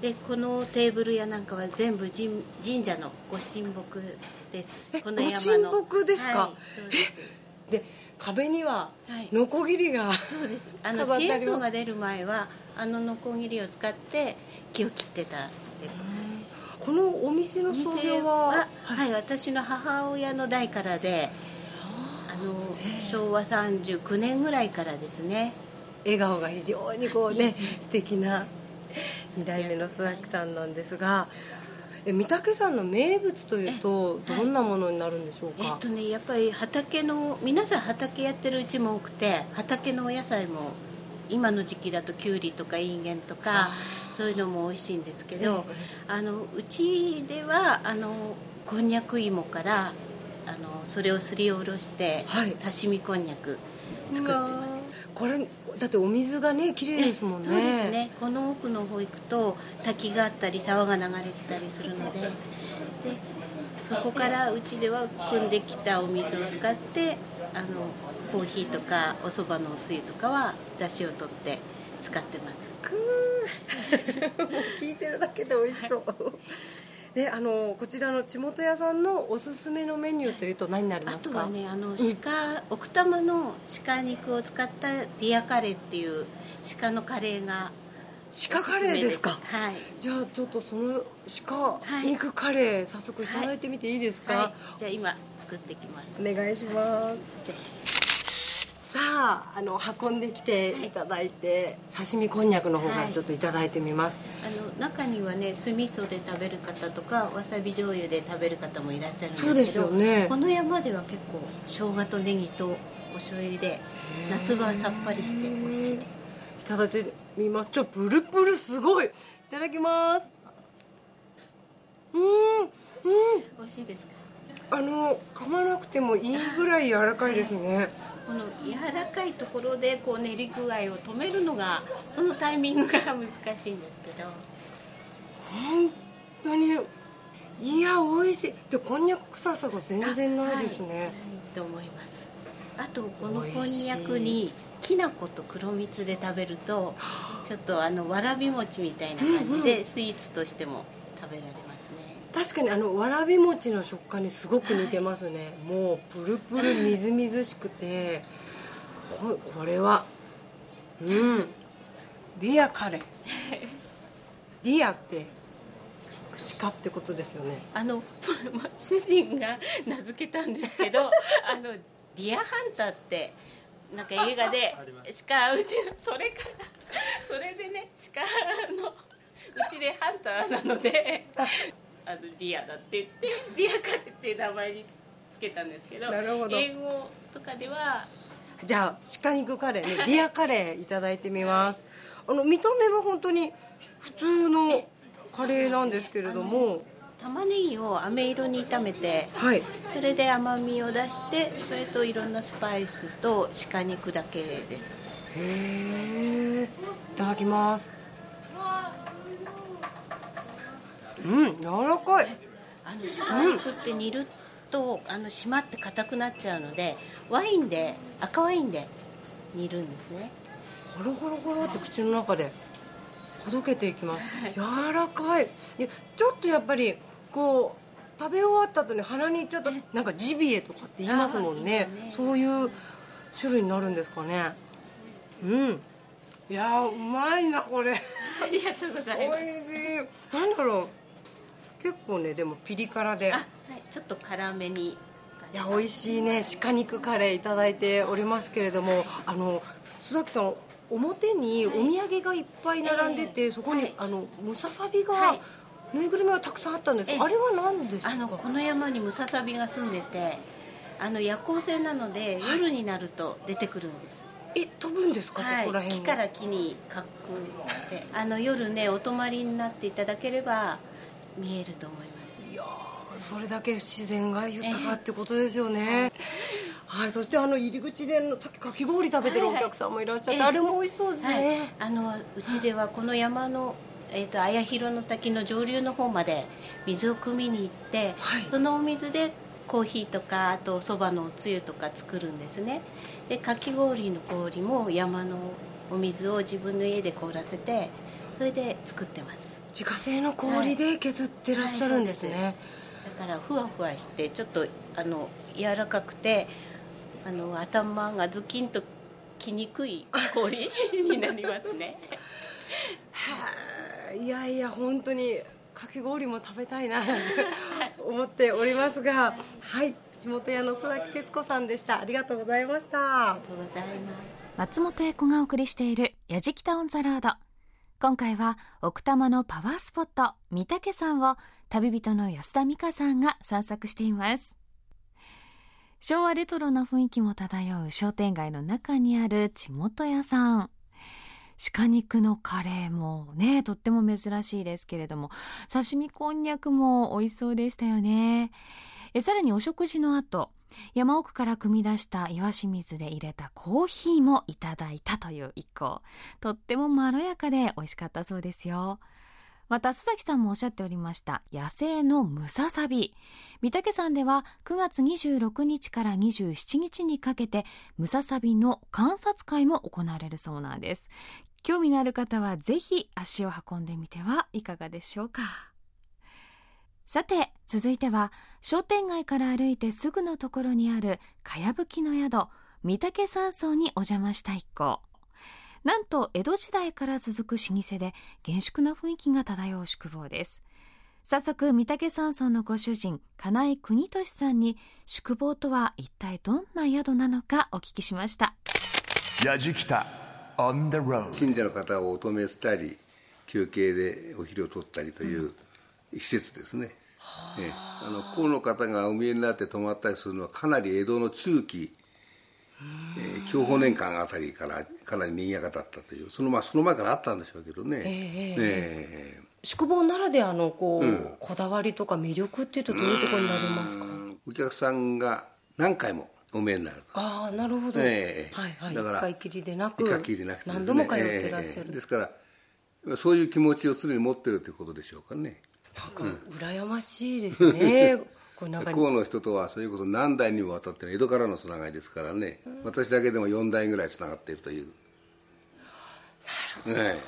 [0.00, 4.00] でこのテーブルやなんかは全部神神社のご神木
[4.52, 4.66] です。
[4.92, 5.70] えこの山の。
[5.70, 6.38] ご神木ですか？
[6.38, 6.52] は
[7.68, 7.84] い、で
[8.18, 9.28] 壁にははい。
[9.32, 10.68] ノコギリが、そうです。
[10.82, 11.48] あのチ飾ってあります？
[11.48, 14.36] ェーンソーが出る前はあのノコギリを使って
[14.72, 15.54] 木を切ってたって。
[16.80, 18.66] このお店の創業は？
[18.82, 21.30] はい、私の母親の代からで
[23.00, 25.52] 昭和39年ぐらいからですね。
[26.04, 28.44] 笑顔が非常にこうね素敵な
[29.38, 31.26] 2代目の須崎さんなんですが
[32.06, 40.72] え御嶽山の名物というとどんなものになるんでしょうか、えっとねやっぱり畑の皆さん畑やってるうちも多くて畑のお野菜も
[41.30, 43.70] 今の時期だときゅうりとかいんげんとか
[44.18, 45.64] そういうのも美味しいんですけど、
[46.06, 48.12] あのうちではあの
[48.66, 49.92] こんにゃく芋から
[50.46, 52.52] あのそれをすりおろして、はい。
[52.52, 53.58] 刺身こんにゃく
[54.12, 54.74] 作ってます。
[55.14, 55.38] これ
[55.78, 57.48] だってお水がね綺麗ですもんね。
[57.48, 58.10] そうですね。
[58.20, 62.28] この奥の方行くと滝があったり沢が流れてたりするのでで
[63.88, 67.16] そこからうちでは汲んできたお水を使って
[67.54, 67.66] あの
[68.32, 71.58] コーヒーとかお蕎麦のおつゆとかは出汁を取って
[72.02, 72.56] 使ってます。
[72.82, 74.42] くー。
[74.42, 76.38] も う聞いてるだけで美味しそう
[77.14, 81.30] であのこちらのちもと屋さんのおすすめのメニューというと何になりまあすか？
[81.30, 86.26] とはねあの鹿、奥多摩の鹿肉を使ったディアカレーっていう
[86.80, 87.70] 鹿のカレーが
[88.50, 89.38] 鹿カレーですか？
[89.44, 89.74] はい。
[90.00, 91.04] じゃあちょっとその
[91.46, 96.08] 鹿肉カレー早速いただいてみていいですか、はい、じゃあ今作ってきます。
[96.20, 97.20] お願いします
[98.94, 100.90] さああの運んできてい。
[100.90, 110.26] ただいて、刺身こんにゃくの方からちょっといただいてみます、あの中にはね酢味噌で食べる方とかわさび醤油で食べる方もいらっしゃるんですけどそうですよね。
[110.28, 113.80] この山では結構生姜とネギとお醤油で
[114.30, 116.06] 夏場はさっぱりして美味しいです。
[116.60, 117.70] いただいてみます。
[117.70, 119.06] ちょプルプルすごい。
[119.06, 119.08] い
[119.50, 120.22] ただきます。
[122.12, 122.68] うんうん。
[123.58, 124.14] 美味しいですか？
[124.70, 127.88] あの噛まなくてもいいぐらい柔らかいですね
[128.26, 131.82] この柔らかいところでこう練り具合を止めるのが
[132.14, 134.28] そのタイミングが難しいんですけど。
[135.50, 135.90] 本
[136.42, 136.66] 当に
[137.60, 138.54] いや美味しい。
[138.70, 141.10] でこんにゃく臭さが全然ないですね、はい、
[141.54, 142.26] と思います。
[142.76, 146.94] あとこのこんにゃくにきな粉と黒蜜で食べると
[147.46, 150.84] ちょっとあのわらび餅みたいな感じでスイーツとしても
[151.20, 151.63] 食べられますね、
[152.34, 158.22] 確かにあのわらび餅の食感にすごく似てますね、もうプルプルみずみずしくて
[159.20, 160.04] ここれは
[161.00, 161.46] うん。
[162.40, 163.02] deer カレー。
[164.64, 165.26] deer って
[166.58, 167.62] 鹿ってことですよね。
[167.72, 168.02] あの
[168.52, 171.10] ま主人が名付けたんですけど
[171.46, 173.32] あのディアハンターって
[173.94, 174.74] なんか映画で
[175.28, 176.66] 鹿うちのそれから
[177.28, 178.20] それでね鹿
[178.72, 178.94] のう
[179.70, 181.26] ちでハンターなので
[182.06, 184.84] あのディアだって言って ディアカレーって名前に
[185.32, 186.56] つけたんですけどなるほど。
[186.56, 188.06] 英語とかでは
[188.64, 191.84] じゃあ鹿肉カレーね ディアカレーいただいてみます。
[192.26, 193.52] あの見た目は本当に
[194.00, 194.84] 普通の
[195.36, 196.82] カレーなんですけれども。
[197.20, 199.62] 玉ねぎを飴色に炒めてはい。
[199.94, 204.94] それで甘みを出してそれといろんなスパイスと鹿肉だけです。
[205.36, 208.03] へえいただきます
[211.24, 212.36] うん柔らかい。
[212.84, 214.26] あの鹿肉って煮る
[214.70, 216.96] とあの締まって硬くなっちゃうので
[217.30, 218.86] ワインで赤ワインで
[219.54, 220.30] 煮るんですね。
[220.96, 222.52] ホロホロホロって口の中で
[223.44, 224.24] ほどけていきます。
[224.54, 225.48] 柔らかい。
[225.78, 226.96] でちょっとやっぱり
[227.32, 231.88] こう食べ終わった後に鼻にちょっとなんかジビエとかって言いますもんね。
[232.14, 232.70] そういう
[233.38, 234.52] 種類になるんですかね。
[235.42, 235.80] うん。
[236.50, 237.94] いやーうまいなこれ。
[237.94, 237.96] あ
[238.50, 239.40] りがとうございます。
[239.40, 239.52] おいし
[240.32, 240.36] い。
[240.36, 240.88] なんだろう
[241.84, 243.30] 結構ねでもピリ辛で。
[243.30, 243.46] あ、はい、
[243.90, 244.88] ちょっと辛めに。
[244.88, 244.96] い
[245.52, 246.42] や美味しいね。
[246.62, 249.60] 鹿肉カレーいただいておりますけれどもあの
[250.00, 250.54] 須崎さん
[250.90, 253.94] 表にお土産がいっぱい並んでて、そこに、はい。
[253.98, 255.40] あのムササビが、はい。
[255.92, 258.12] ぬいぐるみがたくさんあったんですあれは何ですか？
[258.12, 260.38] あのこの山にムササビが住んでて
[260.98, 264.24] あの夜行性なので夜になると出てくるんです。
[264.56, 265.66] え飛ぶんですか、はい。
[265.66, 267.06] ここら、辺に木から木に滑
[267.66, 268.06] 空して。
[268.12, 270.78] あの夜ねお泊まりになっていただければ
[271.36, 272.04] 見えると思いま
[272.48, 272.52] す。
[272.52, 276.12] いやーそれだけ自然が豊かってことですよね、
[276.86, 281.34] はい、そしてあの入り口でさっきかき氷食べてるお客さんもいらっしゃって、はいはいあれも美味しそうですはい。
[281.36, 283.76] ね、、あのうちではこの山の、
[284.10, 286.44] えー、と綾広の滝の上流の方まで
[286.86, 288.42] 水を汲みに行って、はい。
[288.50, 289.32] そのお水で
[289.68, 292.80] コーヒーとかあとそばのおつゆとか作るんですね。
[293.28, 295.36] でかき氷の氷も山の
[295.90, 297.88] お水を自分の家で凍らせて
[298.38, 299.43] それで作ってます
[299.74, 302.54] 自家製の氷で削ってらっしゃるんですね、はい
[303.04, 306.48] だからふわふわしてちょっとあの柔らかくて
[307.26, 308.82] あの頭がズキンと
[309.38, 310.70] きにくい氷
[311.08, 311.98] になりますね。
[313.12, 314.24] はい。
[314.24, 315.38] いやいや本当に
[315.74, 317.22] かき氷も食べたいななんて
[317.98, 319.36] 思っておりますが。
[319.60, 319.94] はい。
[320.20, 322.00] 地元屋の須崎節子さんでした。
[322.00, 323.32] ありがとうございました。
[323.32, 324.24] ありがとうございます。
[324.56, 327.30] 松本英子がお送りしている「やじきたオン・ザ・ロード」
[328.04, 331.38] 今回は奥多摩のパワースポット御嶽山を
[331.70, 334.58] 旅人の安田美香さんが散策しています。
[336.00, 340.70] 昭和レトロな雰囲気も漂う商店街の中にある地元屋さん。
[341.72, 345.30] 鹿肉のカレーもねとっても珍しいですけれども。
[345.72, 348.50] 刺身こんにゃくも美味しそうでしたよね。
[349.14, 350.50] えさらにお食事の後
[350.94, 356.02] 山奥から汲み出した岩清水で入れたコーヒーもいただいたという一行。
[356.40, 359.00] とってもまろやかで美味しかったそうですよ。
[359.68, 363.14] また須崎さんもおっしゃっておりました野生のムササビ。
[363.62, 367.64] 御嶽山では9月26日から27日にかけて
[367.96, 371.10] ムササビの観察会も行われるそうなんです。
[371.62, 375.73] 興味のある方はぜひ足を運んでみてはいかがでしょうか。
[377.06, 382.48] さて続いては商店街から歩いてすぐのところにあるかやぶきの宿
[382.82, 385.00] 御嶽山荘にお邪魔した一行。
[385.84, 390.62] なんと江戸時代から続く老舗で厳粛な雰囲気が漂う宿坊です。
[391.24, 398.54] 早速御嶽山荘のご主人金井邦俊さんに宿坊とは一体どんな宿なのかお聞きしました。
[399.44, 400.06] やじきた
[400.56, 402.96] on the road 信者の方をお泊めしたり
[403.46, 405.52] 休憩でお昼を取ったりという
[406.20, 406.90] 施設ですね、
[407.58, 407.72] ええ。
[407.74, 411.92] あの河の方がお見えになって泊まったりするのはかなり江戸の中期、
[413.18, 424.04] えー、享保年間あたりからかなり賑やかだったというその,、まあ、その前からあったんでしょうけどね、ええ宿坊ならではのこう、こだわりとか魅力っていうとどういうところになりますか？
[424.46, 425.46] お客さんが
[425.78, 428.94] 何回もお見えになるああなるほど、ええはいはい。
[428.94, 430.76] だから一回きりでなく一回きりでなくてね。
[430.76, 432.30] 何度も通ってらっしゃる、ええですか
[433.06, 435.62] らそういう気持ちを常に持ってるということでしょうかね
[435.96, 436.24] なんか
[436.58, 438.20] 羨ましいですね。
[438.56, 444.86] これなんか河の人とはそれこそ何代にもわたっての江戸からのつながりですからね、私だけでも4代ぐらいつながっているという。
[444.86, 444.94] なる
[446.84, 447.20] ほど、え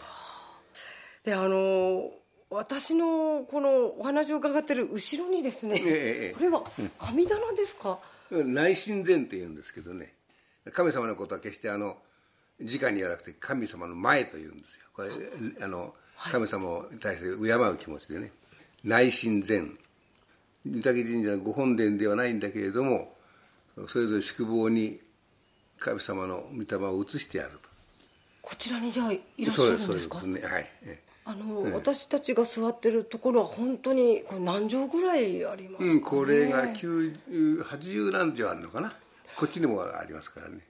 [1.25, 2.13] であの
[2.51, 6.63] 私のこのお話を伺ってる後ろにですね、えええこれは
[7.01, 7.99] 神棚ですか、
[8.31, 10.15] え内神殿っていうんですけどね。
[10.73, 11.97] 神様のことは決してあの
[12.61, 14.83] 直に言わなくて神様の前というんですよ。
[14.93, 15.11] これ
[15.63, 15.95] あの
[16.31, 18.33] 神様に対して敬う気持ちでね
[18.87, 19.63] 内神前
[20.65, 23.13] 御嶽神社のご本殿ではないんだけれども
[23.89, 25.01] それぞれ宿坊に
[25.79, 27.69] 神様の御霊を移してやると。
[28.43, 29.95] こちらにじゃあいらっしゃるんですか？
[29.95, 30.49] ですそうですね。
[30.49, 30.71] はい。
[30.85, 31.03] ええ。
[31.25, 35.91] あの、私たちが座ってるところは本当にこれ何畳ぐらいありますか、ね？
[35.91, 38.95] うん、これが90 80何畳あるのかな？
[39.37, 40.61] こっちにもありますからね。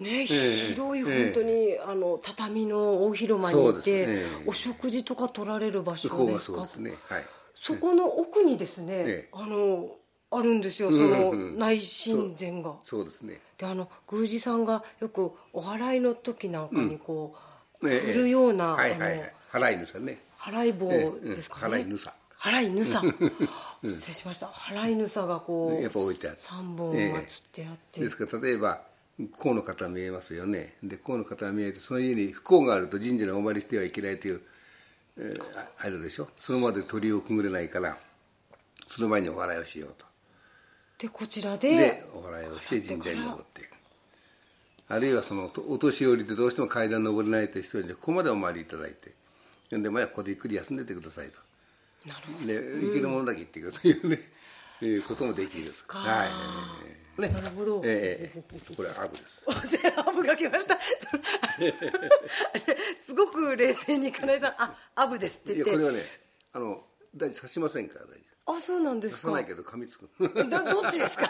[0.00, 4.22] ね、え広い本当に、あの畳の大広間にそうです行って、ね。
[4.46, 6.56] お食事とか取られる場所ですか？
[6.58, 6.94] そうですね。
[7.08, 7.26] はい
[7.60, 9.28] そこの奥にですね、ええ。
[9.32, 9.90] あの
[10.30, 11.10] あるんですよそうん。
[11.10, 11.58] のうん。
[11.58, 13.04] 内神前が、そう。
[13.04, 13.40] ですね。
[13.56, 17.34] であの宮司さんがよくお祓いの時なんかにこ
[17.82, 18.12] う、ええ。
[18.12, 19.34] 振るような、はいはいはい。
[19.52, 20.18] 払い主ね。
[20.40, 20.88] あの払い棒
[21.20, 21.82] ですかね、ええ。
[21.82, 21.88] うん。
[21.88, 22.14] 払いぬさ。
[22.38, 23.02] 払いぬさ。
[23.82, 24.46] 失礼しました。
[24.46, 28.82] 払いぬさがこうやっぱ置いてある3本がつってあって、ですから例えば
[29.40, 30.76] 河の方見えますよね。
[30.82, 34.42] で河の方が見えてその家に不幸があると神社にお参りしてはいけないという、
[35.18, 36.28] えーああるでしょ？
[36.36, 37.96] そのまで鳥をくぐれないから
[38.86, 40.06] その前にお祓いをしようと。
[40.98, 43.68] でこちらででお祓いをして神社に登っていく。
[44.90, 49.12] あるいはそのお年寄りでどうしても階段登れないという人にここまでお参りいただいて
[49.70, 51.38] でまあここでゆっくり休んでてくださいと。
[52.06, 52.46] なるほど。
[52.46, 52.54] で
[52.86, 54.20] 行けるものだけ行ってくるというね、
[54.80, 55.64] いうこともできる。
[55.66, 55.98] ですか。
[55.98, 56.24] は
[57.18, 57.20] い。
[57.20, 57.28] ね。
[57.28, 57.82] なるほど。
[57.84, 58.74] ええええ。
[58.74, 59.42] これはアブです。
[59.98, 60.78] アブが来ました
[63.08, 65.70] すごく冷静に金井さん「あアブです」って言って。
[65.70, 66.04] いやこれはね
[66.52, 66.84] あの
[67.16, 68.14] 大丈夫刺しませんから大丈
[68.56, 69.28] あそうなんで夫すか。
[69.28, 71.26] 刺さないけど噛みつくどどっちですか？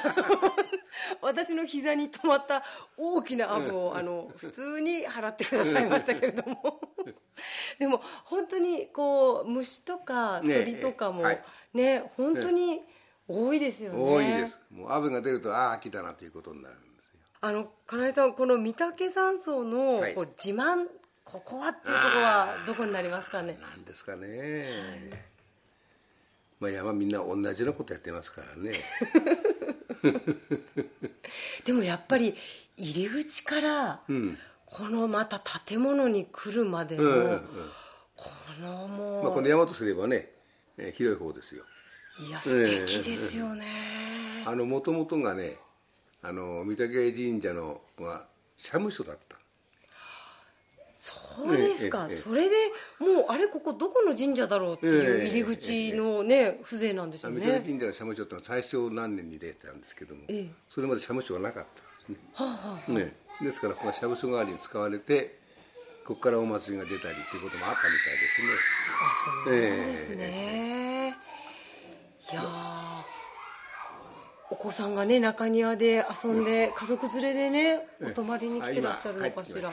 [1.22, 2.64] 私の膝に止まった
[2.96, 6.80] 大きなアブをあの普通に払ってくださいましたけれども。
[7.78, 11.42] でも本当にこう虫とかね鳥とかもはい。
[11.74, 12.82] ね本当に
[13.28, 13.98] 多いですよね。
[14.00, 14.58] 多いです。
[14.70, 17.20] もうアブが出るとああ来たなということになるんですよ。
[17.40, 20.14] あの金井さんこの御嶽山荘のはい。
[20.14, 20.88] こう自慢
[21.30, 23.58] ここはっていうところはどこになりますかね？
[23.60, 25.26] なんですかね、
[26.58, 28.80] まあ山みんな同じなことやってますからね。
[31.64, 32.34] でもやっぱり
[32.78, 34.00] 入り口から
[34.64, 37.40] このまた建物に来るまでの、うんうんうん。
[38.16, 38.30] こ
[38.62, 40.30] のもう、まあこの山とすればね、
[40.78, 41.64] えー広い方ですよ。
[42.26, 45.56] いや素敵ですよね、あのもともとがね
[46.20, 49.37] あの御嶽神社のが社務所だった
[51.00, 51.14] そ
[51.48, 52.56] うですか、それで
[52.98, 57.46] もうあれここどこの神社だろうっていうええ入り口のね、風情なんですよ御ね。
[57.46, 60.54] 嶽神社の社務所ってのは大正何年に出たんですけども、ええ。
[60.68, 63.14] それまで社務所がなかったんですね,、はあはあね。
[63.40, 65.38] ですからここが社務所代わりに使われて
[66.04, 68.48] ここからお祭りが出たりっていうこともあったみたいですね。
[69.00, 69.14] あ
[69.44, 71.16] そうなんですね、
[72.32, 73.18] いやー。
[74.50, 79.70] お子さんがね中庭で遊んで、家族連れでねお泊まりに来てらっしゃるのかしら、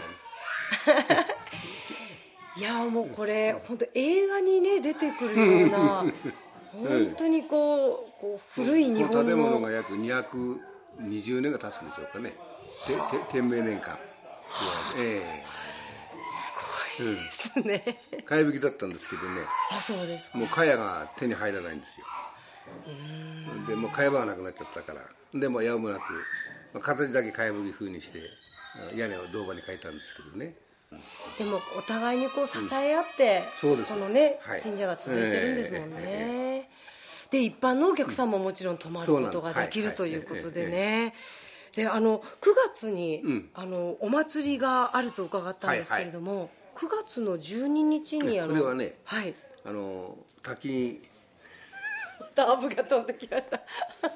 [2.57, 6.05] いやーもうこれ本当映画にね出てくるような
[6.71, 10.59] 本当にこうこう古い日この本建物のが約200
[11.01, 12.33] 20年が経つんでしょうかね。
[13.29, 13.97] 天明年間。
[14.97, 15.43] え
[16.23, 16.53] す
[16.99, 19.41] ごいですね、え買い引きだったんですけどね。
[19.71, 20.37] あそうですか。
[20.37, 22.05] もう茅が手に入らないんですよ。
[23.67, 25.01] でもう茅場がなくなっちゃったから。
[25.39, 25.99] でもやむなく、
[26.73, 28.19] まあ、形だけ茅葺き風にして
[28.95, 30.55] 屋根を銅板に変えたんですけどね。
[31.37, 33.93] でもお互いにこう支え合って、そうです。
[33.93, 34.61] このね、はい。
[34.61, 36.69] 神社が続いてるんですもんね、え
[37.29, 41.13] で一般のお客さんももちろん泊まることができるということでね。
[41.75, 42.23] であの9
[42.73, 43.49] 月に、うん。
[43.53, 49.33] あのお祭りがあると伺ったんですけれども、9月の12日にあのこれはねはい。
[49.65, 51.01] あの滝に
[52.35, 53.61] ダーブが飛んできました。
[54.03, 54.14] お9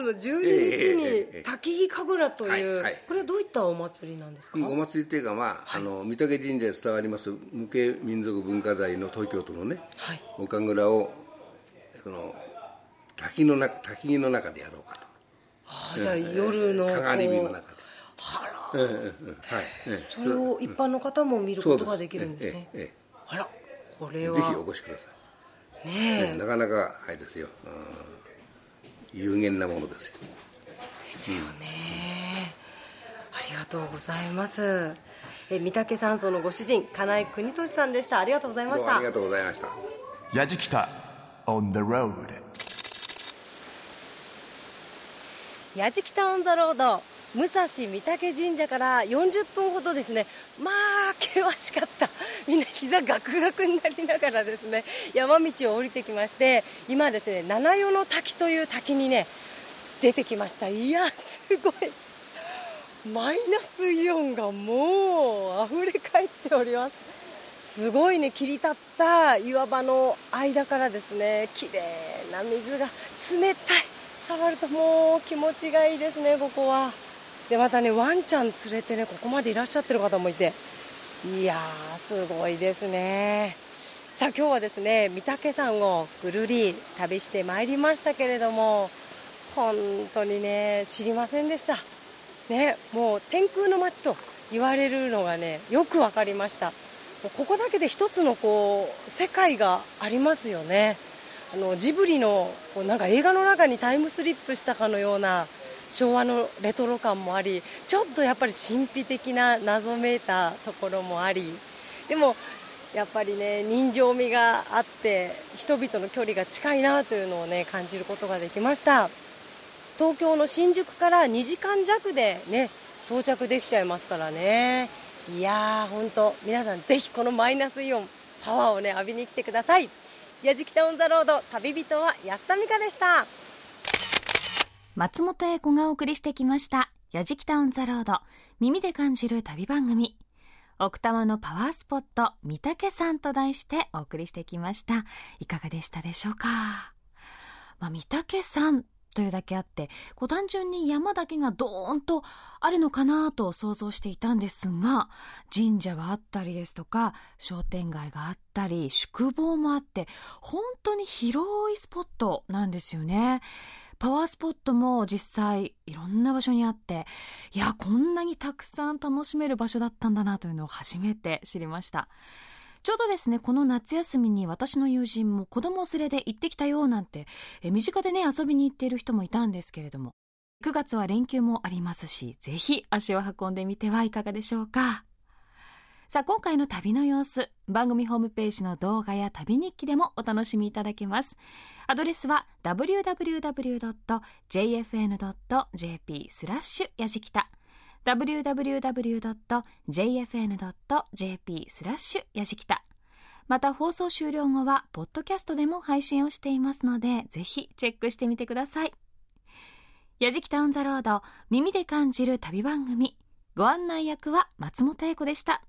[0.00, 0.40] 月の12
[0.70, 3.02] 日にええ滝木神楽という、はいはい。
[3.06, 10.22] これはどういったお祭りなんですか、お祭りっていうか、まああの御嶽神社で伝わります無形民族文化財の東京都のねはい。
[10.38, 11.12] 岡蔵を
[12.02, 12.34] その
[13.16, 15.06] 滝の中滝木の中でやろうかと。
[15.66, 17.64] あじゃあ夜の鏡火の中で。
[18.18, 18.78] あら。
[18.80, 19.64] はい。
[19.86, 20.06] ええ。
[20.08, 22.68] それを一般の方も見ることができるんですね。
[22.72, 22.92] すえ
[23.28, 23.48] あら
[23.98, 24.36] これは。
[24.36, 25.08] ぜひお越しくださ
[25.84, 27.48] い、ねえなかなかあれですよ。
[27.64, 28.19] うん
[29.12, 30.14] 有限なものですよ。
[31.04, 32.54] ですよね、
[33.32, 34.92] ありがとうございます。
[35.50, 38.20] え三宅山荘のご主人金井邦俊さんでした。
[38.20, 38.86] ありがとうございました。
[38.86, 39.68] どうもありがとうございました。
[40.32, 40.88] やじきた
[41.46, 42.14] on the road
[45.76, 47.02] やじきたオンザロード
[47.34, 47.68] 武蔵御
[48.00, 50.26] 嶽神社から40分ほどですね
[50.62, 52.08] まあ険しかった。
[52.48, 54.82] みんな膝ガクガクになりながらですね
[55.14, 59.26] 山道を降りてきまして今ですね七代の滝という滝にね
[60.02, 60.68] 出てきました。
[60.68, 61.72] いやすごい。
[63.12, 67.74] マイナスイオンがもう溢れ返っております。
[67.74, 71.80] すごいね切り立った岩場の間からですね綺麗
[72.32, 73.84] な水が冷たい。
[74.26, 76.90] 触るともう気持ちがいいですねここは。
[77.50, 80.52] でまたねワンちゃん連れてねここまでいらっしゃってる方もいて
[81.36, 83.56] いやーすごいですね。
[84.16, 88.88] さあ今日はですね御嶽山をぐるり旅してまいりましたけれども
[89.56, 89.74] 本
[90.14, 91.76] 当にね知りませんでした。
[92.48, 94.16] ねもう天空の街と
[94.52, 96.66] 言われるのがねよく分かりました。
[96.66, 96.72] も
[97.26, 100.96] うここだけで一つのこう世界がありますよね。
[101.52, 105.48] あのジブリのこうなんか映画の中にタイムスリップしたかのような
[105.90, 111.44] 昭和のレトロ感もありちょっとやっぱり神秘的な謎めいたところもあり
[112.08, 112.36] でも
[112.94, 119.08] やっぱりね人情味があって人々の距離が近いなというのをね感じることができました。
[119.96, 122.70] 東京の新宿から2時間弱でね
[123.06, 124.88] 到着できちゃいますからね。
[125.36, 128.08] いやー本当皆さんぜひこのマイナスイオン
[128.44, 129.88] パワーをね浴びに来てください。
[130.42, 133.26] やじきたオンザロード旅人は安田美香でした。
[134.96, 138.20] 松本英子がお送りしてきました「やじきたオン・ザ・ロード」
[138.58, 140.18] 耳で感じる旅番組。
[140.78, 145.04] 奥多摩のパワースポット御嶽山と題してお送りしてきました。
[145.38, 146.48] いかがでしたでしょうか、
[147.78, 148.84] まあ、御嶽山
[149.14, 152.22] というだけあってこう単純に山だけがドーンと
[152.60, 155.08] あるのかなと想像していたんですが
[155.54, 160.06] 神社があったりですとか商店街があったり宿坊もあって
[160.40, 163.40] 本当に広いスポットなんですよね。
[164.00, 167.06] パワースポットも実際いろんな場所にあって
[167.52, 172.08] いやこんなにたくさん楽しめる場所だったんだなというのを初めて知りました。
[172.82, 177.26] ちょうどですねこの夏休みに私の友人も子供連れで行ってきたよなんて
[177.60, 180.12] え身近でね遊びに行っている人もいたんですけれども
[180.64, 185.04] 9月は連休もありますしぜひ足を運んでみてはいかがでしょうか。
[186.10, 191.36] さあ今回の旅の様子番組ホームページの動画や旅日記でもお楽しみいただけます。
[191.86, 193.06] アドレスは www.jfn.jp
[196.28, 197.48] スラッシュやじきた。
[198.04, 198.56] www.jfn.jp
[201.68, 202.82] スラッシュやじきた。
[203.46, 208.92] また放送終了後はポッドキャストでも配信をしていますのでぜひチェックしてみてください。
[210.18, 213.16] やじきたオンザロード耳で感じる旅番組。
[213.54, 215.62] ご案内役は松本英子でした。